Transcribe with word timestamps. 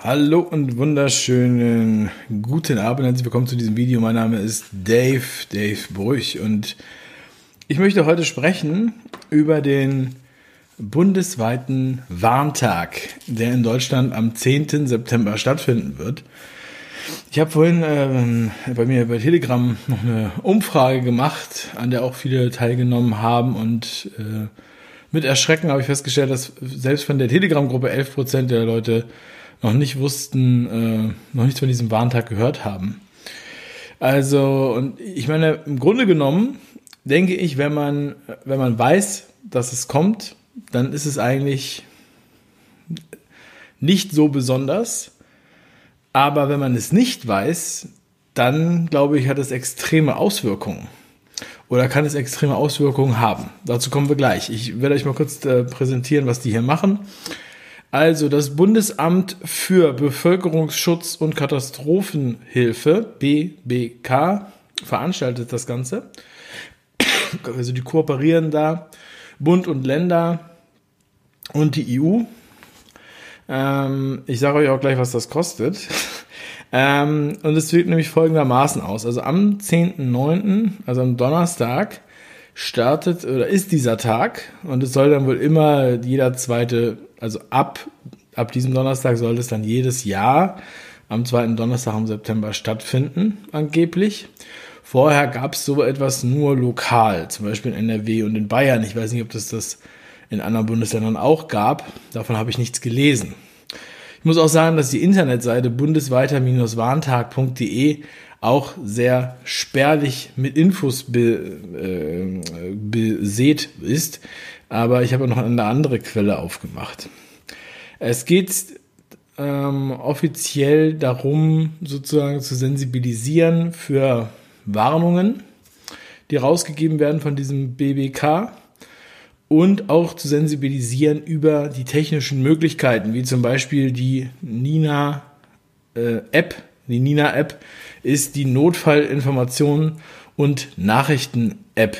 Hallo 0.00 0.40
und 0.40 0.76
wunderschönen 0.76 2.10
guten 2.42 2.76
Abend. 2.76 3.06
Herzlich 3.06 3.24
willkommen 3.24 3.46
zu 3.46 3.56
diesem 3.56 3.78
Video. 3.78 3.98
Mein 3.98 4.14
Name 4.14 4.38
ist 4.38 4.66
Dave, 4.70 5.24
Dave 5.50 5.78
Brüch 5.88 6.38
und 6.38 6.76
ich 7.66 7.78
möchte 7.78 8.04
heute 8.04 8.26
sprechen 8.26 8.92
über 9.30 9.62
den 9.62 10.14
bundesweiten 10.76 12.02
Warntag, 12.10 13.00
der 13.26 13.54
in 13.54 13.62
Deutschland 13.62 14.12
am 14.12 14.34
10. 14.34 14.86
September 14.86 15.38
stattfinden 15.38 15.98
wird. 15.98 16.24
Ich 17.30 17.38
habe 17.38 17.50
vorhin 17.50 17.82
äh, 17.82 18.72
bei 18.74 18.84
mir 18.84 19.06
bei 19.06 19.16
Telegram 19.16 19.78
noch 19.86 20.02
eine 20.02 20.30
Umfrage 20.42 21.00
gemacht, 21.00 21.70
an 21.74 21.90
der 21.90 22.04
auch 22.04 22.14
viele 22.14 22.50
teilgenommen 22.50 23.22
haben 23.22 23.56
und 23.56 24.10
äh, 24.18 24.46
mit 25.10 25.24
Erschrecken 25.24 25.70
habe 25.70 25.80
ich 25.80 25.86
festgestellt, 25.86 26.30
dass 26.30 26.52
selbst 26.60 27.04
von 27.04 27.18
der 27.18 27.28
Telegram-Gruppe 27.28 27.90
11% 27.90 28.42
der 28.42 28.66
Leute 28.66 29.06
noch 29.62 29.72
nicht 29.72 29.98
wussten, 29.98 30.66
äh, 30.66 31.36
noch 31.36 31.44
nichts 31.44 31.60
von 31.60 31.68
diesem 31.68 31.90
Warntag 31.90 32.28
gehört 32.28 32.64
haben. 32.64 33.00
Also, 33.98 34.74
und 34.76 35.00
ich 35.00 35.28
meine, 35.28 35.60
im 35.66 35.78
Grunde 35.78 36.06
genommen 36.06 36.58
denke 37.04 37.34
ich, 37.34 37.56
wenn 37.56 37.72
man, 37.72 38.14
wenn 38.44 38.58
man 38.58 38.78
weiß, 38.78 39.28
dass 39.44 39.72
es 39.72 39.88
kommt, 39.88 40.36
dann 40.72 40.92
ist 40.92 41.06
es 41.06 41.18
eigentlich 41.18 41.84
nicht 43.80 44.12
so 44.12 44.28
besonders. 44.28 45.12
Aber 46.12 46.48
wenn 46.48 46.60
man 46.60 46.74
es 46.74 46.92
nicht 46.92 47.26
weiß, 47.26 47.88
dann 48.34 48.86
glaube 48.86 49.18
ich, 49.18 49.28
hat 49.28 49.38
es 49.38 49.50
extreme 49.50 50.16
Auswirkungen. 50.16 50.88
Oder 51.68 51.88
kann 51.88 52.04
es 52.04 52.14
extreme 52.14 52.54
Auswirkungen 52.54 53.18
haben. 53.18 53.50
Dazu 53.64 53.90
kommen 53.90 54.08
wir 54.08 54.16
gleich. 54.16 54.50
Ich 54.50 54.80
werde 54.80 54.94
euch 54.94 55.04
mal 55.04 55.14
kurz 55.14 55.44
äh, 55.44 55.64
präsentieren, 55.64 56.26
was 56.26 56.40
die 56.40 56.50
hier 56.50 56.62
machen. 56.62 57.00
Also 57.90 58.28
das 58.28 58.56
Bundesamt 58.56 59.36
für 59.44 59.92
Bevölkerungsschutz 59.92 61.16
und 61.16 61.36
Katastrophenhilfe, 61.36 63.06
BBK, 63.18 64.46
veranstaltet 64.84 65.52
das 65.52 65.66
Ganze. 65.66 66.10
Also 67.44 67.72
die 67.72 67.80
kooperieren 67.80 68.50
da, 68.50 68.90
Bund 69.38 69.66
und 69.66 69.86
Länder 69.86 70.50
und 71.52 71.76
die 71.76 72.00
EU. 72.00 72.20
Ähm, 73.48 74.22
ich 74.26 74.40
sage 74.40 74.58
euch 74.58 74.68
auch 74.68 74.80
gleich, 74.80 74.98
was 74.98 75.12
das 75.12 75.28
kostet. 75.28 75.78
ähm, 76.72 77.38
und 77.42 77.56
es 77.56 77.68
sieht 77.68 77.88
nämlich 77.88 78.08
folgendermaßen 78.08 78.82
aus. 78.82 79.06
Also 79.06 79.22
am 79.22 79.58
10.9., 79.58 80.70
also 80.86 81.02
am 81.02 81.16
Donnerstag, 81.16 82.00
startet 82.54 83.24
oder 83.24 83.46
ist 83.46 83.70
dieser 83.70 83.98
Tag 83.98 84.42
und 84.62 84.82
es 84.82 84.94
soll 84.94 85.10
dann 85.10 85.26
wohl 85.26 85.36
immer 85.36 85.90
jeder 86.02 86.32
zweite, 86.32 86.96
also 87.20 87.40
ab, 87.50 87.80
ab 88.34 88.52
diesem 88.52 88.74
Donnerstag 88.74 89.16
soll 89.16 89.38
es 89.38 89.48
dann 89.48 89.64
jedes 89.64 90.04
Jahr 90.04 90.60
am 91.08 91.24
zweiten 91.24 91.56
Donnerstag 91.56 91.96
im 91.96 92.06
September 92.06 92.52
stattfinden, 92.52 93.38
angeblich. 93.52 94.28
Vorher 94.82 95.26
gab 95.26 95.54
es 95.54 95.64
so 95.64 95.82
etwas 95.82 96.22
nur 96.22 96.56
lokal, 96.56 97.28
zum 97.28 97.46
Beispiel 97.46 97.72
in 97.72 97.88
NRW 97.88 98.22
und 98.22 98.36
in 98.36 98.48
Bayern. 98.48 98.84
Ich 98.84 98.94
weiß 98.94 99.12
nicht, 99.12 99.22
ob 99.22 99.30
das 99.30 99.48
das 99.48 99.78
in 100.30 100.40
anderen 100.40 100.66
Bundesländern 100.66 101.16
auch 101.16 101.48
gab. 101.48 101.84
Davon 102.12 102.36
habe 102.36 102.50
ich 102.50 102.58
nichts 102.58 102.80
gelesen. 102.80 103.34
Ich 104.18 104.24
muss 104.24 104.38
auch 104.38 104.48
sagen, 104.48 104.76
dass 104.76 104.90
die 104.90 105.02
Internetseite 105.02 105.70
bundesweiter-warntag.de 105.70 108.02
auch 108.46 108.74
sehr 108.84 109.36
spärlich 109.42 110.30
mit 110.36 110.56
Infos 110.56 111.02
be, 111.02 111.20
äh, 111.20 112.74
besät 112.74 113.68
ist. 113.82 114.20
Aber 114.68 115.02
ich 115.02 115.12
habe 115.12 115.26
noch 115.26 115.38
eine 115.38 115.64
andere 115.64 115.98
Quelle 115.98 116.38
aufgemacht. 116.38 117.08
Es 117.98 118.24
geht 118.24 118.52
ähm, 119.36 119.90
offiziell 119.90 120.94
darum, 120.94 121.72
sozusagen 121.82 122.40
zu 122.40 122.54
sensibilisieren 122.54 123.72
für 123.72 124.28
Warnungen, 124.64 125.42
die 126.30 126.36
rausgegeben 126.36 127.00
werden 127.00 127.20
von 127.20 127.34
diesem 127.34 127.74
BBK 127.74 128.52
und 129.48 129.90
auch 129.90 130.14
zu 130.14 130.28
sensibilisieren 130.28 131.20
über 131.20 131.68
die 131.68 131.84
technischen 131.84 132.42
Möglichkeiten, 132.42 133.12
wie 133.12 133.24
zum 133.24 133.42
Beispiel 133.42 133.90
die 133.90 134.28
Nina 134.40 135.22
äh, 135.94 136.20
die 136.88 137.00
Nina 137.00 137.34
App, 137.34 137.60
ist 138.02 138.36
die 138.36 138.44
Notfallinformation 138.44 139.96
und 140.36 140.68
Nachrichten-App, 140.76 141.96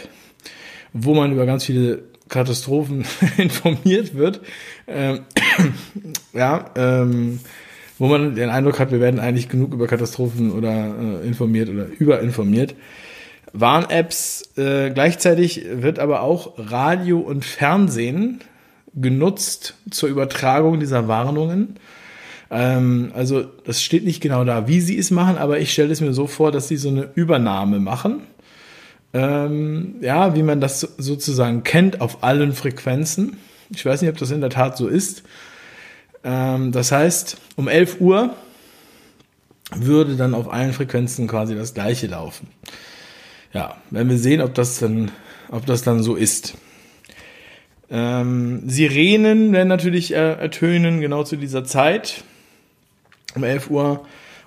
wo 0.93 1.15
man 1.15 1.33
über 1.33 1.47
ganz 1.47 1.65
viele 1.65 2.03
Katastrophen 2.29 3.05
informiert 3.37 4.15
wird. 4.15 4.41
Ähm, 4.87 5.21
ja, 6.33 6.71
ähm, 6.77 7.41
wo 7.99 8.09
man 8.09 8.35
den 8.35 8.51
Eindruck 8.51 8.79
hat, 8.79 8.91
wir 8.91 9.01
werden 9.01 9.21
eigentlich 9.21 9.49
genug 9.49 9.73
über 9.73 9.87
Katastrophen 9.87 10.53
oder 10.53 11.23
äh, 11.23 11.27
informiert 11.27 11.69
oder 11.69 11.87
überinformiert. 11.99 12.75
Warn-Apps, 13.53 14.51
äh, 14.59 14.91
gleichzeitig 14.91 15.65
wird 15.71 15.99
aber 15.99 16.21
auch 16.21 16.55
Radio 16.59 17.21
und 17.21 17.45
Fernsehen 17.45 18.41
genutzt 18.95 19.75
zur 19.91 20.09
Übertragung 20.09 20.81
dieser 20.81 21.09
Warnungen. 21.09 21.77
Ähm, 22.51 23.12
also 23.15 23.45
das 23.65 23.83
steht 23.83 24.05
nicht 24.05 24.21
genau 24.21 24.45
da, 24.45 24.69
wie 24.69 24.81
sie 24.81 24.99
es 24.99 25.11
machen, 25.11 25.37
aber 25.37 25.59
ich 25.59 25.73
stelle 25.73 25.93
es 25.93 26.01
mir 26.01 26.12
so 26.12 26.27
vor, 26.27 26.53
dass 26.53 26.69
sie 26.69 26.77
so 26.77 26.89
eine 26.89 27.11
Übernahme 27.15 27.81
machen. 27.81 28.23
Ähm, 29.12 29.97
ja, 30.01 30.34
wie 30.34 30.43
man 30.43 30.61
das 30.61 30.81
sozusagen 30.81 31.62
kennt 31.62 32.01
auf 32.01 32.23
allen 32.23 32.53
Frequenzen. 32.53 33.39
Ich 33.71 33.85
weiß 33.85 34.03
nicht, 34.03 34.11
ob 34.11 34.19
das 34.19 34.31
in 34.31 34.41
der 34.41 34.51
Tat 34.51 34.77
so 34.77 34.89
ist. 34.89 35.23
Ähm, 36.23 36.73
das 36.73 36.93
heißt, 36.93 37.39
um 37.56 37.69
11 37.69 38.01
Uhr 38.01 38.35
würde 39.75 40.17
dann 40.17 40.35
auf 40.35 40.53
allen 40.53 40.73
Frequenzen 40.73 41.27
quasi 41.27 41.56
das 41.56 41.75
gleiche 41.75 42.06
laufen. 42.06 42.49
Ja, 43.53 43.77
wenn 43.91 44.09
wir 44.09 44.19
sehen, 44.19 44.41
ob 44.41 44.55
das 44.55 44.79
dann, 44.79 45.11
ob 45.51 45.67
das 45.67 45.83
dann 45.83 46.03
so 46.03 46.15
ist. 46.15 46.55
Ähm, 47.89 48.69
Sirenen 48.69 49.53
werden 49.53 49.69
natürlich 49.69 50.12
äh, 50.12 50.33
ertönen, 50.35 51.01
genau 51.01 51.25
zu 51.25 51.37
dieser 51.37 51.65
Zeit 51.65 52.25
um 53.37 53.45
11 53.45 53.71
Uhr 53.71 54.05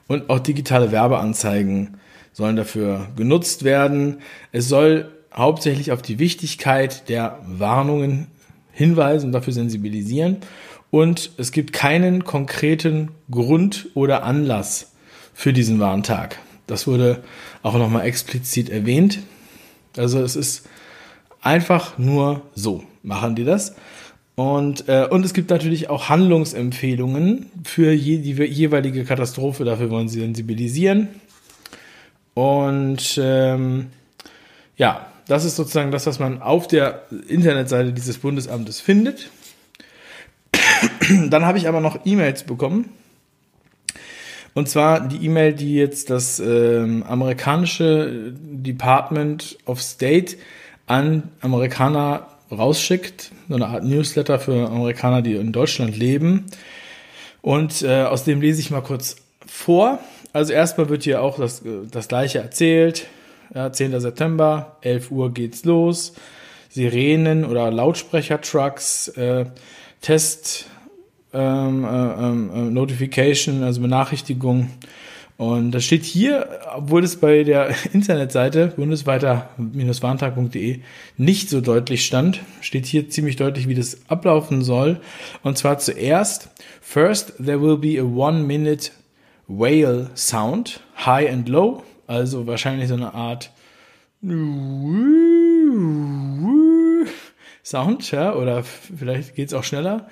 und 0.07 0.29
auch 0.29 0.39
digitale 0.39 0.91
Werbeanzeigen 0.91 1.97
sollen 2.33 2.55
dafür 2.55 3.07
genutzt 3.15 3.63
werden. 3.63 4.17
Es 4.51 4.67
soll 4.67 5.11
hauptsächlich 5.33 5.91
auf 5.91 6.01
die 6.01 6.19
Wichtigkeit 6.19 7.07
der 7.09 7.39
Warnungen 7.45 8.27
hinweisen 8.71 9.27
und 9.27 9.31
dafür 9.33 9.53
sensibilisieren. 9.53 10.37
Und 10.91 11.31
es 11.37 11.51
gibt 11.51 11.71
keinen 11.73 12.23
konkreten 12.23 13.09
Grund 13.29 13.89
oder 13.93 14.23
Anlass 14.23 14.91
für 15.33 15.53
diesen 15.53 15.79
Warntag. 15.79 16.39
Das 16.65 16.87
wurde 16.87 17.23
auch 17.61 17.75
nochmal 17.75 18.05
explizit 18.05 18.69
erwähnt. 18.69 19.19
Also 19.97 20.21
es 20.21 20.35
ist 20.35 20.67
einfach 21.41 21.97
nur 21.97 22.41
so, 22.55 22.83
machen 23.03 23.35
die 23.35 23.43
das. 23.43 23.75
Und, 24.39 24.87
äh, 24.87 25.05
und 25.05 25.25
es 25.25 25.33
gibt 25.33 25.49
natürlich 25.49 25.89
auch 25.89 26.07
Handlungsempfehlungen 26.07 27.51
für 27.65 27.91
je, 27.91 28.19
die 28.19 28.31
jeweilige 28.31 29.03
Katastrophe. 29.03 29.65
Dafür 29.65 29.89
wollen 29.89 30.07
sie 30.07 30.21
sensibilisieren. 30.21 31.09
Und 32.35 33.19
ähm, 33.21 33.87
ja, 34.77 35.07
das 35.27 35.43
ist 35.43 35.57
sozusagen 35.57 35.91
das, 35.91 36.07
was 36.07 36.19
man 36.19 36.41
auf 36.41 36.67
der 36.67 37.03
Internetseite 37.27 37.91
dieses 37.91 38.19
Bundesamtes 38.19 38.79
findet. 38.79 39.29
Dann 41.29 41.43
habe 41.43 41.57
ich 41.57 41.67
aber 41.67 41.81
noch 41.81 42.05
E-Mails 42.05 42.43
bekommen. 42.43 42.91
Und 44.53 44.69
zwar 44.69 45.05
die 45.05 45.25
E-Mail, 45.25 45.51
die 45.51 45.75
jetzt 45.75 46.09
das 46.09 46.39
ähm, 46.39 47.03
amerikanische 47.03 48.33
Department 48.37 49.57
of 49.65 49.81
State 49.81 50.37
an 50.87 51.23
Amerikaner 51.41 52.38
rausschickt, 52.51 53.31
so 53.47 53.55
eine 53.55 53.67
Art 53.67 53.83
Newsletter 53.83 54.39
für 54.39 54.67
Amerikaner, 54.67 55.21
die 55.21 55.35
in 55.35 55.51
Deutschland 55.51 55.97
leben. 55.97 56.45
Und 57.41 57.81
äh, 57.83 58.03
aus 58.03 58.23
dem 58.23 58.41
lese 58.41 58.59
ich 58.59 58.71
mal 58.71 58.81
kurz 58.81 59.17
vor. 59.45 59.99
Also 60.33 60.53
erstmal 60.53 60.89
wird 60.89 61.03
hier 61.03 61.21
auch 61.21 61.37
das, 61.37 61.63
das 61.91 62.07
gleiche 62.07 62.39
erzählt. 62.39 63.07
Ja, 63.53 63.71
10. 63.71 63.99
September, 63.99 64.77
11 64.81 65.11
Uhr 65.11 65.33
geht's 65.33 65.65
los. 65.65 66.13
Sirenen 66.69 67.45
oder 67.45 67.71
Lautsprecher-Trucks, 67.71 69.07
äh, 69.09 69.45
Test, 70.01 70.67
ähm, 71.33 71.83
äh, 71.83 71.87
ähm, 71.87 72.51
äh, 72.53 72.59
Notification, 72.71 73.63
also 73.63 73.81
Benachrichtigung 73.81 74.69
und 75.39 75.71
das 75.71 75.85
steht 75.85 76.03
hier, 76.03 76.59
obwohl 76.75 77.01
es 77.01 77.15
bei 77.15 77.45
der 77.45 77.73
Internetseite 77.93 78.73
bundesweiter-warntag.de 78.75 80.81
nicht 81.15 81.49
so 81.49 81.61
deutlich 81.61 82.05
stand, 82.05 82.41
steht 82.59 82.85
hier 82.85 83.09
ziemlich 83.09 83.37
deutlich, 83.37 83.69
wie 83.69 83.73
das 83.73 84.01
ablaufen 84.09 84.65
soll. 84.65 84.99
Und 85.41 85.57
zwar 85.57 85.79
zuerst, 85.79 86.49
first 86.81 87.37
there 87.37 87.61
will 87.61 87.77
be 87.77 87.97
a 88.01 88.03
one 88.03 88.43
minute 88.43 88.91
whale 89.47 90.09
sound, 90.13 90.81
high 91.05 91.31
and 91.31 91.47
low, 91.47 91.83
also 92.05 92.45
wahrscheinlich 92.45 92.89
so 92.89 92.95
eine 92.95 93.13
Art 93.13 93.49
Sound, 97.63 98.11
ja, 98.11 98.35
oder 98.35 98.65
vielleicht 98.65 99.35
geht 99.35 99.47
es 99.47 99.53
auch 99.53 99.63
schneller, 99.63 100.09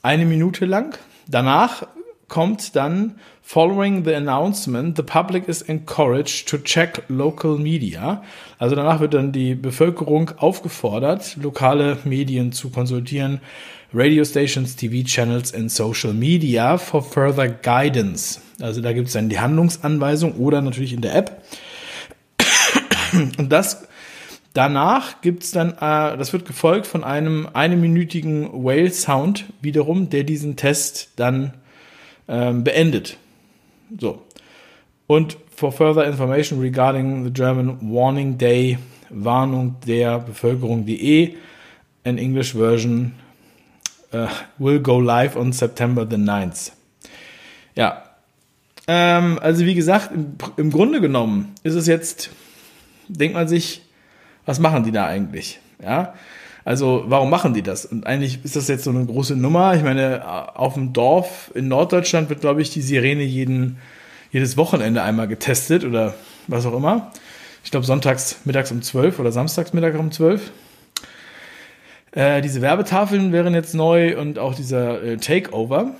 eine 0.00 0.24
Minute 0.24 0.64
lang. 0.64 0.96
Danach 1.28 1.86
kommt 2.28 2.76
dann 2.76 3.16
Following 3.46 4.04
the 4.04 4.14
announcement, 4.14 4.96
the 4.96 5.02
public 5.02 5.48
is 5.50 5.60
encouraged 5.60 6.48
to 6.48 6.56
check 6.56 7.02
local 7.08 7.58
media. 7.58 8.22
Also 8.58 8.74
danach 8.74 9.00
wird 9.00 9.12
dann 9.12 9.32
die 9.32 9.54
Bevölkerung 9.54 10.30
aufgefordert, 10.38 11.36
lokale 11.36 11.98
Medien 12.04 12.52
zu 12.52 12.70
konsultieren, 12.70 13.42
Radio 13.92 14.24
Stations, 14.24 14.76
TV 14.76 15.06
Channels 15.06 15.52
and 15.52 15.70
Social 15.70 16.14
Media 16.14 16.78
for 16.78 17.02
further 17.02 17.46
guidance. 17.46 18.40
Also 18.62 18.80
da 18.80 18.94
gibt 18.94 19.08
es 19.08 19.12
dann 19.12 19.28
die 19.28 19.38
Handlungsanweisung 19.38 20.36
oder 20.36 20.62
natürlich 20.62 20.94
in 20.94 21.02
der 21.02 21.14
App. 21.14 21.42
Und 23.36 23.52
das 23.52 23.86
danach 24.54 25.20
gibt 25.20 25.42
es 25.42 25.50
dann, 25.50 25.72
äh, 25.72 26.16
das 26.16 26.32
wird 26.32 26.46
gefolgt 26.46 26.86
von 26.86 27.04
einem 27.04 27.46
einminütigen 27.52 28.64
Whale 28.64 28.90
Sound 28.90 29.44
wiederum, 29.60 30.08
der 30.08 30.24
diesen 30.24 30.56
Test 30.56 31.10
dann 31.16 31.52
ähm, 32.28 32.64
beendet. 32.64 33.16
So. 33.98 34.22
Und 35.06 35.36
for 35.54 35.72
further 35.72 36.04
information 36.04 36.60
regarding 36.60 37.24
the 37.24 37.30
German 37.30 37.78
Warning 37.82 38.38
Day, 38.38 38.78
Warnung 39.10 39.76
der 39.86 40.18
Bevölkerung.de, 40.18 41.34
an 42.04 42.18
English 42.18 42.54
version 42.54 43.12
uh, 44.12 44.28
will 44.58 44.80
go 44.80 44.98
live 44.98 45.36
on 45.36 45.52
September 45.52 46.06
the 46.08 46.16
9th. 46.16 46.72
Ja. 47.74 48.02
Ähm, 48.86 49.38
also 49.40 49.64
wie 49.64 49.74
gesagt, 49.74 50.10
im, 50.12 50.36
im 50.56 50.70
Grunde 50.70 51.00
genommen 51.00 51.54
ist 51.62 51.74
es 51.74 51.86
jetzt, 51.86 52.30
denkt 53.08 53.34
man 53.34 53.48
sich, 53.48 53.82
was 54.44 54.58
machen 54.58 54.84
die 54.84 54.92
da 54.92 55.06
eigentlich? 55.06 55.58
Ja. 55.82 56.14
Also 56.64 57.04
warum 57.06 57.28
machen 57.28 57.52
die 57.52 57.62
das? 57.62 57.84
Und 57.84 58.06
eigentlich 58.06 58.42
ist 58.42 58.56
das 58.56 58.68
jetzt 58.68 58.84
so 58.84 58.90
eine 58.90 59.04
große 59.04 59.36
Nummer. 59.36 59.74
Ich 59.74 59.82
meine, 59.82 60.22
auf 60.58 60.74
dem 60.74 60.92
Dorf 60.92 61.50
in 61.54 61.68
Norddeutschland 61.68 62.30
wird, 62.30 62.40
glaube 62.40 62.62
ich, 62.62 62.70
die 62.70 62.80
Sirene 62.80 63.22
jeden, 63.22 63.78
jedes 64.32 64.56
Wochenende 64.56 65.02
einmal 65.02 65.28
getestet 65.28 65.84
oder 65.84 66.14
was 66.46 66.64
auch 66.64 66.74
immer. 66.74 67.12
Ich 67.64 67.70
glaube, 67.70 67.86
sonntags 67.86 68.38
mittags 68.44 68.70
um 68.70 68.80
12 68.80 69.18
oder 69.18 69.32
samstags 69.32 69.72
mittags 69.72 69.98
um 69.98 70.10
12. 70.10 70.52
Äh, 72.12 72.40
diese 72.42 72.62
Werbetafeln 72.62 73.32
wären 73.32 73.54
jetzt 73.54 73.74
neu 73.74 74.18
und 74.18 74.38
auch 74.38 74.54
dieser 74.54 75.02
äh, 75.02 75.16
Takeover. 75.18 75.94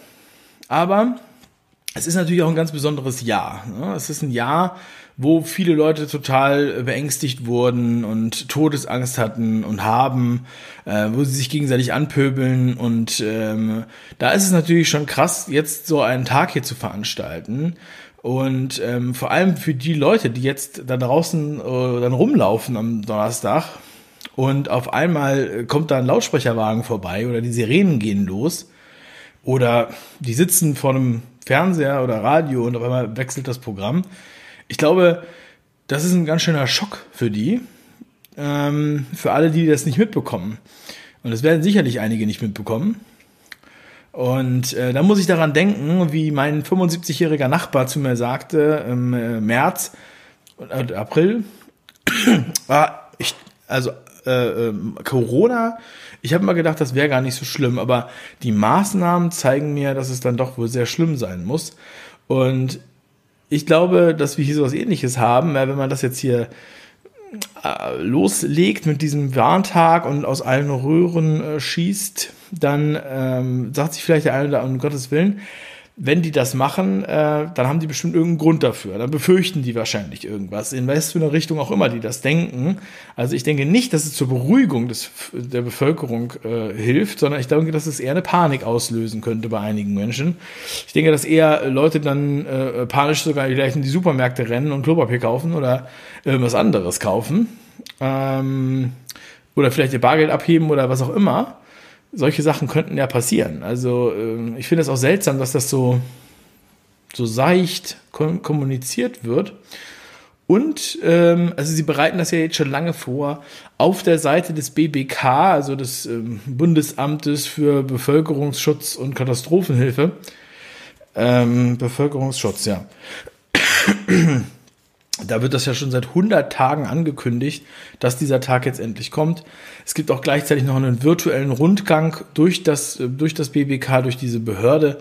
Aber 0.68 1.16
es 1.94 2.06
ist 2.06 2.14
natürlich 2.14 2.42
auch 2.42 2.48
ein 2.48 2.54
ganz 2.54 2.72
besonderes 2.72 3.22
Jahr. 3.22 3.64
Ne? 3.66 3.94
Es 3.94 4.10
ist 4.10 4.22
ein 4.22 4.30
Jahr, 4.30 4.76
wo 5.16 5.42
viele 5.42 5.74
Leute 5.74 6.06
total 6.08 6.82
beängstigt 6.82 7.46
wurden 7.46 8.04
und 8.04 8.48
Todesangst 8.48 9.18
hatten 9.18 9.62
und 9.62 9.84
haben, 9.84 10.46
äh, 10.86 11.08
wo 11.12 11.22
sie 11.22 11.36
sich 11.36 11.50
gegenseitig 11.50 11.92
anpöbeln. 11.92 12.74
Und 12.74 13.22
ähm, 13.24 13.84
da 14.18 14.30
ist 14.30 14.44
es 14.44 14.50
natürlich 14.50 14.88
schon 14.88 15.06
krass, 15.06 15.46
jetzt 15.48 15.86
so 15.86 16.02
einen 16.02 16.24
Tag 16.24 16.50
hier 16.52 16.64
zu 16.64 16.74
veranstalten. 16.74 17.76
Und 18.22 18.80
ähm, 18.84 19.14
vor 19.14 19.30
allem 19.30 19.56
für 19.56 19.74
die 19.74 19.94
Leute, 19.94 20.30
die 20.30 20.42
jetzt 20.42 20.82
da 20.86 20.96
draußen 20.96 21.60
äh, 21.60 22.00
dann 22.00 22.12
rumlaufen 22.12 22.76
am 22.76 23.02
Donnerstag 23.02 23.64
und 24.34 24.70
auf 24.70 24.92
einmal 24.92 25.64
kommt 25.66 25.90
da 25.90 25.98
ein 25.98 26.06
Lautsprecherwagen 26.06 26.82
vorbei 26.82 27.28
oder 27.28 27.40
die 27.40 27.52
Sirenen 27.52 27.98
gehen 27.98 28.24
los 28.24 28.70
oder 29.44 29.90
die 30.20 30.34
sitzen 30.34 30.74
vor 30.74 30.90
einem 30.94 31.22
Fernseher 31.44 32.02
oder 32.02 32.22
Radio 32.22 32.64
und 32.64 32.76
auf 32.76 32.82
einmal 32.82 33.16
wechselt 33.16 33.46
das 33.46 33.58
Programm 33.58 34.02
ich 34.74 34.78
glaube, 34.78 35.22
das 35.86 36.02
ist 36.04 36.14
ein 36.14 36.26
ganz 36.26 36.42
schöner 36.42 36.66
Schock 36.66 37.06
für 37.12 37.30
die, 37.30 37.60
ähm, 38.36 39.06
für 39.14 39.30
alle, 39.30 39.52
die 39.52 39.68
das 39.68 39.86
nicht 39.86 39.98
mitbekommen. 39.98 40.58
Und 41.22 41.30
das 41.30 41.44
werden 41.44 41.62
sicherlich 41.62 42.00
einige 42.00 42.26
nicht 42.26 42.42
mitbekommen. 42.42 42.96
Und 44.10 44.72
äh, 44.72 44.92
da 44.92 45.04
muss 45.04 45.20
ich 45.20 45.26
daran 45.26 45.52
denken, 45.52 46.12
wie 46.12 46.32
mein 46.32 46.64
75-jähriger 46.64 47.46
Nachbar 47.46 47.86
zu 47.86 48.00
mir 48.00 48.16
sagte 48.16 48.84
im 48.88 49.14
äh, 49.14 49.40
März 49.40 49.92
und 50.56 50.90
äh, 50.90 50.94
April, 50.94 51.44
ah, 52.66 52.98
ich, 53.18 53.36
also 53.68 53.92
äh, 54.26 54.70
ähm, 54.70 54.98
Corona, 55.04 55.78
ich 56.20 56.34
habe 56.34 56.44
mal 56.44 56.54
gedacht, 56.54 56.80
das 56.80 56.96
wäre 56.96 57.08
gar 57.08 57.20
nicht 57.20 57.36
so 57.36 57.44
schlimm, 57.44 57.78
aber 57.78 58.08
die 58.42 58.50
Maßnahmen 58.50 59.30
zeigen 59.30 59.72
mir, 59.72 59.94
dass 59.94 60.10
es 60.10 60.18
dann 60.18 60.36
doch 60.36 60.58
wohl 60.58 60.66
sehr 60.66 60.86
schlimm 60.86 61.16
sein 61.16 61.44
muss. 61.44 61.76
Und 62.26 62.80
ich 63.48 63.66
glaube, 63.66 64.14
dass 64.14 64.38
wir 64.38 64.44
hier 64.44 64.54
sowas 64.54 64.72
ähnliches 64.72 65.18
haben, 65.18 65.54
wenn 65.54 65.76
man 65.76 65.90
das 65.90 66.02
jetzt 66.02 66.18
hier 66.18 66.48
äh, 67.62 67.96
loslegt 68.00 68.86
mit 68.86 69.02
diesem 69.02 69.34
Warntag 69.34 70.06
und 70.06 70.24
aus 70.24 70.42
allen 70.42 70.70
Röhren 70.70 71.42
äh, 71.42 71.60
schießt, 71.60 72.32
dann 72.52 72.98
ähm, 73.08 73.74
sagt 73.74 73.94
sich 73.94 74.04
vielleicht 74.04 74.26
der 74.26 74.34
eine 74.34 74.48
oder 74.48 74.58
andere, 74.60 74.72
um 74.74 74.78
Gottes 74.78 75.10
Willen, 75.10 75.40
wenn 75.96 76.22
die 76.22 76.32
das 76.32 76.54
machen, 76.54 77.04
äh, 77.04 77.46
dann 77.54 77.68
haben 77.68 77.78
die 77.78 77.86
bestimmt 77.86 78.14
irgendeinen 78.14 78.38
Grund 78.38 78.64
dafür. 78.64 78.98
Dann 78.98 79.12
befürchten 79.12 79.62
die 79.62 79.76
wahrscheinlich 79.76 80.24
irgendwas, 80.24 80.72
in 80.72 80.88
was 80.88 81.12
für 81.12 81.20
eine 81.20 81.32
Richtung 81.32 81.60
auch 81.60 81.70
immer 81.70 81.88
die 81.88 82.00
das 82.00 82.20
denken. 82.20 82.78
Also 83.14 83.36
ich 83.36 83.44
denke 83.44 83.64
nicht, 83.64 83.92
dass 83.92 84.04
es 84.04 84.14
zur 84.14 84.28
Beruhigung 84.28 84.88
des, 84.88 85.10
der 85.32 85.62
Bevölkerung 85.62 86.32
äh, 86.42 86.74
hilft, 86.74 87.20
sondern 87.20 87.40
ich 87.40 87.46
denke, 87.46 87.70
dass 87.70 87.86
es 87.86 88.00
eher 88.00 88.10
eine 88.10 88.22
Panik 88.22 88.64
auslösen 88.64 89.20
könnte 89.20 89.48
bei 89.48 89.60
einigen 89.60 89.94
Menschen. 89.94 90.36
Ich 90.86 90.92
denke, 90.94 91.12
dass 91.12 91.24
eher 91.24 91.70
Leute 91.70 92.00
dann 92.00 92.44
äh, 92.44 92.86
panisch 92.86 93.22
sogar 93.22 93.46
vielleicht 93.46 93.76
in 93.76 93.82
die 93.82 93.88
Supermärkte 93.88 94.48
rennen 94.48 94.72
und 94.72 94.82
Klopapier 94.82 95.20
kaufen 95.20 95.54
oder 95.54 95.88
irgendwas 96.24 96.56
anderes 96.56 96.98
kaufen. 96.98 97.46
Ähm, 98.00 98.92
oder 99.54 99.70
vielleicht 99.70 99.92
ihr 99.92 100.00
Bargeld 100.00 100.30
abheben 100.30 100.70
oder 100.70 100.88
was 100.88 101.02
auch 101.02 101.14
immer 101.14 101.58
solche 102.14 102.42
Sachen 102.42 102.68
könnten 102.68 102.96
ja 102.96 103.06
passieren. 103.06 103.62
Also 103.62 104.12
ähm, 104.14 104.56
ich 104.56 104.68
finde 104.68 104.82
es 104.82 104.88
auch 104.88 104.96
seltsam, 104.96 105.38
dass 105.38 105.52
das 105.52 105.70
so, 105.70 106.00
so 107.14 107.26
seicht 107.26 107.98
kommuniziert 108.10 109.24
wird. 109.24 109.54
Und 110.46 110.98
ähm, 111.02 111.54
also 111.56 111.72
sie 111.72 111.82
bereiten 111.82 112.18
das 112.18 112.30
ja 112.30 112.38
jetzt 112.38 112.56
schon 112.56 112.70
lange 112.70 112.92
vor 112.92 113.42
auf 113.78 114.02
der 114.02 114.18
Seite 114.18 114.52
des 114.52 114.70
BBK, 114.70 115.24
also 115.24 115.74
des 115.74 116.04
ähm, 116.04 116.40
Bundesamtes 116.44 117.46
für 117.46 117.82
Bevölkerungsschutz 117.82 118.94
und 118.94 119.14
Katastrophenhilfe. 119.14 120.12
Ähm, 121.14 121.78
Bevölkerungsschutz, 121.78 122.66
ja. 122.66 122.84
Da 125.28 125.42
wird 125.42 125.54
das 125.54 125.64
ja 125.64 125.74
schon 125.74 125.92
seit 125.92 126.08
100 126.08 126.52
Tagen 126.52 126.86
angekündigt, 126.86 127.64
dass 128.00 128.16
dieser 128.16 128.40
Tag 128.40 128.66
jetzt 128.66 128.80
endlich 128.80 129.12
kommt. 129.12 129.44
Es 129.86 129.94
gibt 129.94 130.10
auch 130.10 130.20
gleichzeitig 130.20 130.64
noch 130.64 130.74
einen 130.74 131.04
virtuellen 131.04 131.52
Rundgang 131.52 132.16
durch 132.34 132.64
das, 132.64 132.98
durch 133.00 133.32
das 133.32 133.50
BBK, 133.50 134.02
durch 134.02 134.16
diese 134.16 134.40
Behörde. 134.40 135.00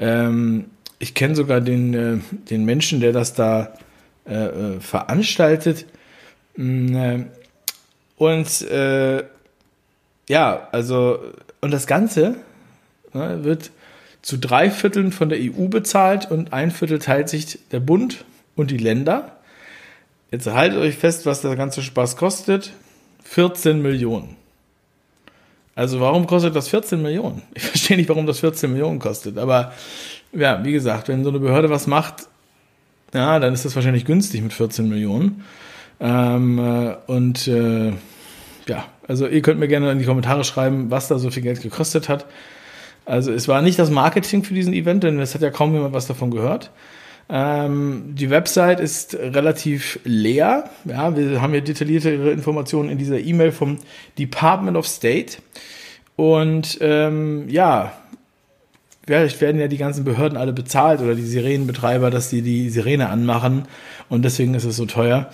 Ähm, 0.00 0.64
ich 0.98 1.14
kenne 1.14 1.36
sogar 1.36 1.60
den, 1.60 1.94
äh, 1.94 2.18
den 2.50 2.64
Menschen, 2.64 3.00
der 3.00 3.12
das 3.12 3.34
da 3.34 3.74
äh, 4.26 4.34
äh 4.34 4.80
veranstaltet. 4.80 5.86
Mm, 6.56 6.96
äh, 6.96 7.24
und 8.16 8.62
äh, 8.62 9.22
ja, 10.28 10.68
also, 10.72 11.18
und 11.60 11.70
das 11.70 11.86
Ganze 11.86 12.36
ne, 13.12 13.44
wird 13.44 13.70
zu 14.22 14.38
drei 14.38 14.70
Vierteln 14.70 15.12
von 15.12 15.28
der 15.28 15.38
EU 15.38 15.68
bezahlt 15.68 16.30
und 16.30 16.52
ein 16.52 16.70
Viertel 16.70 16.98
teilt 16.98 17.28
sich 17.28 17.58
der 17.70 17.80
Bund 17.80 18.24
und 18.56 18.70
die 18.70 18.78
Länder. 18.78 19.36
Jetzt 20.34 20.48
haltet 20.48 20.80
euch 20.80 20.96
fest, 20.96 21.26
was 21.26 21.42
der 21.42 21.54
ganze 21.54 21.80
Spaß 21.80 22.16
kostet. 22.16 22.72
14 23.22 23.80
Millionen. 23.80 24.34
Also 25.76 26.00
warum 26.00 26.26
kostet 26.26 26.56
das 26.56 26.66
14 26.66 27.00
Millionen? 27.00 27.42
Ich 27.54 27.62
verstehe 27.68 27.96
nicht, 27.96 28.08
warum 28.08 28.26
das 28.26 28.40
14 28.40 28.68
Millionen 28.68 28.98
kostet. 28.98 29.38
Aber 29.38 29.72
ja, 30.32 30.64
wie 30.64 30.72
gesagt, 30.72 31.06
wenn 31.06 31.22
so 31.22 31.30
eine 31.30 31.38
Behörde 31.38 31.70
was 31.70 31.86
macht, 31.86 32.26
ja, 33.14 33.38
dann 33.38 33.54
ist 33.54 33.64
das 33.64 33.76
wahrscheinlich 33.76 34.06
günstig 34.06 34.42
mit 34.42 34.52
14 34.52 34.88
Millionen. 34.88 35.44
Ähm, 36.00 36.58
äh, 36.58 36.96
und 37.06 37.46
äh, 37.46 37.92
ja, 38.66 38.86
also 39.06 39.28
ihr 39.28 39.40
könnt 39.40 39.60
mir 39.60 39.68
gerne 39.68 39.92
in 39.92 40.00
die 40.00 40.04
Kommentare 40.04 40.42
schreiben, 40.42 40.90
was 40.90 41.06
da 41.06 41.20
so 41.20 41.30
viel 41.30 41.44
Geld 41.44 41.62
gekostet 41.62 42.08
hat. 42.08 42.26
Also 43.04 43.30
es 43.30 43.46
war 43.46 43.62
nicht 43.62 43.78
das 43.78 43.88
Marketing 43.88 44.42
für 44.42 44.54
diesen 44.54 44.74
Event, 44.74 45.04
denn 45.04 45.20
es 45.20 45.32
hat 45.32 45.42
ja 45.42 45.50
kaum 45.50 45.74
jemand 45.74 45.94
was 45.94 46.08
davon 46.08 46.32
gehört. 46.32 46.72
Ähm, 47.28 48.14
die 48.14 48.30
Website 48.30 48.80
ist 48.80 49.14
relativ 49.14 49.98
leer. 50.04 50.70
Ja, 50.84 51.16
wir 51.16 51.40
haben 51.40 51.54
ja 51.54 51.60
detailliertere 51.60 52.30
Informationen 52.30 52.90
in 52.90 52.98
dieser 52.98 53.18
E-Mail 53.18 53.52
vom 53.52 53.78
Department 54.18 54.76
of 54.76 54.86
State. 54.86 55.38
Und 56.16 56.78
ähm, 56.80 57.48
ja, 57.48 57.92
vielleicht 59.06 59.40
werden 59.40 59.60
ja 59.60 59.68
die 59.68 59.78
ganzen 59.78 60.04
Behörden 60.04 60.36
alle 60.36 60.52
bezahlt 60.52 61.00
oder 61.00 61.14
die 61.14 61.22
Sirenenbetreiber, 61.22 62.10
dass 62.10 62.30
sie 62.30 62.42
die 62.42 62.70
Sirene 62.70 63.08
anmachen 63.08 63.66
und 64.08 64.24
deswegen 64.24 64.54
ist 64.54 64.64
es 64.64 64.76
so 64.76 64.86
teuer. 64.86 65.30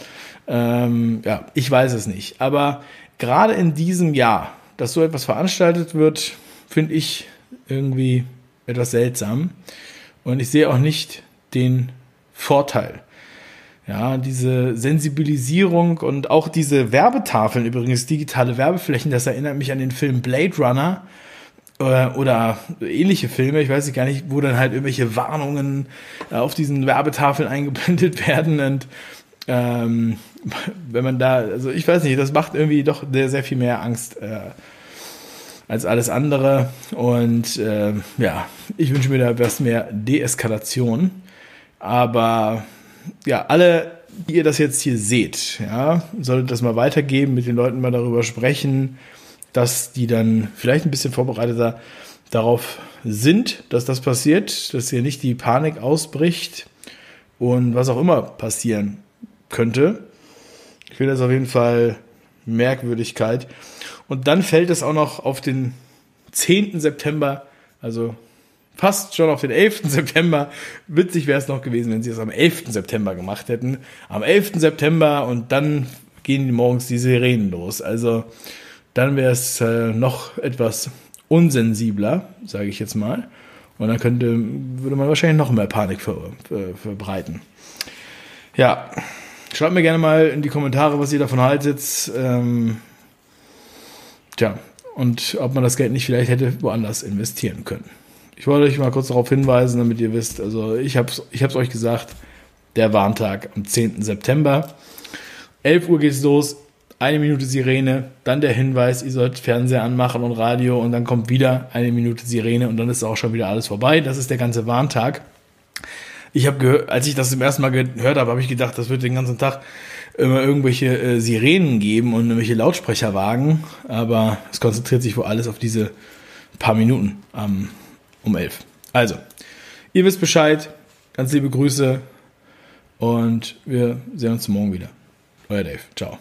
Ähm, 0.47 1.23
ja, 1.25 1.47
ich 1.55 1.71
weiß 1.71 1.93
es 1.93 2.07
nicht. 2.07 2.41
Aber 2.41 2.83
gerade 3.19 3.55
in 3.55 3.75
diesem 3.75 4.15
Jahr, 4.15 4.53
dass 4.77 4.93
so 4.93 5.03
etwas 5.03 5.25
veranstaltet 5.25 5.95
wird, 5.95 6.33
finde 6.69 6.95
ich 6.95 7.29
irgendwie 7.69 8.25
etwas 8.67 8.93
seltsam. 8.93 9.51
Und 10.25 10.41
ich 10.41 10.51
sehe 10.51 10.69
auch 10.69 10.79
nicht 10.79 11.23
den 11.55 11.91
Vorteil. 12.33 13.01
Ja, 13.87 14.19
diese 14.19 14.77
Sensibilisierung 14.77 15.99
und 15.99 16.31
auch 16.31 16.49
diese 16.49 16.93
Werbetafeln, 16.93 17.67
übrigens 17.67 18.07
digitale 18.07 18.57
Werbeflächen, 18.57 19.11
das 19.11 19.27
erinnert 19.27 19.57
mich 19.57 19.73
an 19.73 19.79
den 19.79 19.91
Film 19.91 20.21
Blade 20.21 20.57
Runner. 20.59 21.03
oder, 21.81 22.17
oder 22.17 22.59
ähnliche 22.81 23.29
Filme, 23.29 23.61
ich 23.61 23.69
weiß 23.69 23.93
gar 23.93 24.05
nicht, 24.05 24.27
wo 24.29 24.41
dann 24.41 24.57
halt 24.57 24.73
irgendwelche 24.73 25.17
Warnungen 25.17 25.87
äh, 26.31 26.37
auf 26.37 26.55
diesen 26.55 26.87
Werbetafeln 26.87 27.49
eingeblendet 27.49 28.29
werden 28.29 28.61
und 28.61 28.87
ähm, 29.49 30.19
wenn 30.91 31.05
man 31.05 31.19
da, 31.19 31.39
also 31.39 31.71
ich 31.71 31.89
weiß 31.89 32.05
nicht, 32.05 32.19
das 32.19 32.33
macht 32.33 32.55
irgendwie 32.55 32.85
doch 32.85 33.05
sehr, 33.11 33.29
sehr 33.29 33.43
viel 33.43 33.59
mehr 33.59 33.83
Angst 33.83 34.23
äh, 34.23 34.51
als 35.67 35.85
alles 35.85 36.09
andere 36.09 36.69
und 36.95 37.57
äh, 37.57 37.95
ja, 38.19 38.47
ich 38.77 38.95
wünsche 38.95 39.09
mir 39.09 39.19
da 39.19 39.31
etwas 39.31 39.61
mehr 39.61 39.89
Deeskalation, 39.91 41.11
aber 41.81 42.65
ja, 43.27 43.47
alle, 43.47 43.99
die 44.29 44.37
ihr 44.37 44.45
das 44.45 44.59
jetzt 44.59 44.81
hier 44.81 44.97
seht, 44.97 45.59
ja, 45.59 46.05
solltet 46.21 46.51
das 46.51 46.63
mal 46.63 46.77
weitergeben, 46.77 47.35
mit 47.35 47.47
den 47.47 47.57
Leuten 47.57 47.81
mal 47.81 47.91
darüber 47.91 48.23
sprechen, 48.23 48.99
dass 49.53 49.93
die 49.93 50.07
dann 50.07 50.49
vielleicht 50.55 50.87
ein 50.87 50.91
bisschen 50.91 51.13
vorbereiteter 51.13 51.81
darauf 52.31 52.79
sind, 53.03 53.65
dass 53.71 53.85
das 53.85 54.01
passiert, 54.01 54.73
dass 54.75 54.91
hier 54.91 55.03
nicht 55.03 55.23
die 55.23 55.35
Panik 55.35 55.79
ausbricht 55.79 56.69
und 57.39 57.75
was 57.75 57.89
auch 57.89 57.99
immer 57.99 58.23
passieren 58.23 58.99
könnte. 59.49 60.05
Ich 60.91 60.99
finde 60.99 61.15
das 61.15 61.23
auf 61.23 61.31
jeden 61.31 61.47
Fall 61.47 61.97
Merkwürdigkeit. 62.47 63.49
Und 64.07 64.27
dann 64.27 64.43
fällt 64.43 64.71
es 64.71 64.83
auch 64.83 64.93
noch 64.93 65.21
auf 65.21 65.41
den 65.41 65.73
10. 66.33 66.79
September, 66.79 67.47
also 67.81 68.15
fast 68.81 69.15
schon 69.15 69.29
auf 69.29 69.43
den 69.43 69.51
11. 69.51 69.83
September. 69.85 70.51
Witzig 70.89 71.27
wäre 71.27 71.39
es 71.39 71.49
noch 71.49 71.61
gewesen, 71.61 71.93
wenn 71.93 72.03
sie 72.03 72.11
es 72.11 72.19
am 72.19 72.31
11. 72.31 72.65
September 72.69 73.15
gemacht 73.15 73.49
hätten. 73.49 73.79
Am 74.09 74.23
11. 74.23 74.53
September 74.55 75.27
und 75.27 75.53
dann 75.53 75.87
gehen 76.23 76.51
morgens 76.53 76.87
die 76.87 76.97
Sirenen 76.97 77.51
los. 77.51 77.83
Also 77.83 78.25
dann 78.95 79.17
wäre 79.17 79.33
es 79.33 79.61
äh, 79.61 79.93
noch 79.93 80.39
etwas 80.39 80.91
unsensibler, 81.29 82.31
sage 82.47 82.69
ich 82.69 82.79
jetzt 82.79 82.95
mal. 82.95 83.29
Und 83.79 83.89
dann 83.89 83.99
könnte, 83.99 84.35
würde 84.35 84.97
man 84.97 85.09
wahrscheinlich 85.09 85.37
noch 85.39 85.53
mehr 85.53 85.67
Panik 85.67 86.01
ver, 86.01 86.17
ver, 86.49 86.75
verbreiten. 86.75 87.43
Ja, 88.57 88.91
schreibt 89.53 89.75
mir 89.75 89.83
gerne 89.83 89.99
mal 89.99 90.29
in 90.29 90.41
die 90.41 90.49
Kommentare, 90.49 90.99
was 90.99 91.13
ihr 91.13 91.19
davon 91.19 91.41
haltet. 91.41 92.11
Ähm, 92.17 92.79
tja, 94.37 94.59
und 94.95 95.37
ob 95.39 95.55
man 95.55 95.63
das 95.63 95.77
Geld 95.77 95.93
nicht 95.93 96.07
vielleicht 96.07 96.31
hätte 96.31 96.63
woanders 96.63 97.03
investieren 97.03 97.65
können. 97.65 98.00
Ich 98.41 98.47
wollte 98.47 98.67
euch 98.67 98.79
mal 98.79 98.91
kurz 98.91 99.09
darauf 99.09 99.29
hinweisen, 99.29 99.77
damit 99.77 100.01
ihr 100.01 100.15
wisst, 100.15 100.41
also 100.41 100.75
ich 100.75 100.97
habe 100.97 101.11
es 101.11 101.23
ich 101.31 101.55
euch 101.55 101.69
gesagt, 101.69 102.09
der 102.75 102.95
Warntag 102.95 103.51
am 103.55 103.67
10. 103.67 104.01
September. 104.01 104.73
11 105.63 105.91
Uhr 105.91 105.99
geht 105.99 106.13
es 106.13 106.23
los, 106.23 106.57
eine 106.99 107.19
Minute 107.19 107.45
Sirene, 107.45 108.13
dann 108.25 108.41
der 108.41 108.55
Hinweis, 108.55 109.03
ihr 109.03 109.11
sollt 109.11 109.39
Fernseher 109.39 109.83
anmachen 109.83 110.23
und 110.23 110.33
Radio 110.33 110.81
und 110.81 110.91
dann 110.91 111.05
kommt 111.05 111.29
wieder 111.29 111.69
eine 111.75 111.93
Minute 111.93 112.25
Sirene 112.25 112.71
und 112.71 112.79
dann 112.79 112.89
ist 112.89 113.05
auch 113.05 113.19
schon 113.19 113.35
wieder 113.35 113.47
alles 113.47 113.67
vorbei. 113.67 114.01
Das 114.01 114.17
ist 114.17 114.31
der 114.31 114.39
ganze 114.39 114.67
Warntag. 114.67 115.21
Ich 116.33 116.47
habe 116.47 116.57
gehört, 116.57 116.89
als 116.89 117.07
ich 117.07 117.15
das 117.15 117.29
zum 117.29 117.43
ersten 117.43 117.61
Mal 117.61 117.69
gehört 117.69 118.17
habe, 118.17 118.31
habe 118.31 118.41
ich 118.41 118.49
gedacht, 118.49 118.79
das 118.79 118.89
wird 118.89 119.03
den 119.03 119.17
ganzen 119.17 119.37
Tag 119.37 119.61
immer 120.17 120.41
irgendwelche 120.41 120.99
äh, 120.99 121.21
Sirenen 121.21 121.79
geben 121.79 122.15
und 122.15 122.23
irgendwelche 122.23 122.55
Lautsprecherwagen, 122.55 123.65
aber 123.87 124.39
es 124.51 124.61
konzentriert 124.61 125.03
sich 125.03 125.19
wohl 125.19 125.25
alles 125.25 125.47
auf 125.47 125.59
diese 125.59 125.91
paar 126.59 126.75
Minuten 126.75 127.19
ähm, 127.37 127.69
um 128.23 128.37
elf. 128.37 128.65
Also, 128.93 129.17
ihr 129.93 130.05
wisst 130.05 130.21
Bescheid, 130.21 130.71
ganz 131.13 131.33
liebe 131.33 131.51
Grüße 131.51 132.01
und 132.99 133.57
wir 133.65 134.01
sehen 134.15 134.33
uns 134.33 134.49
morgen 134.49 134.73
wieder. 134.73 134.91
Euer 135.49 135.65
Dave, 135.65 135.81
ciao. 135.97 136.19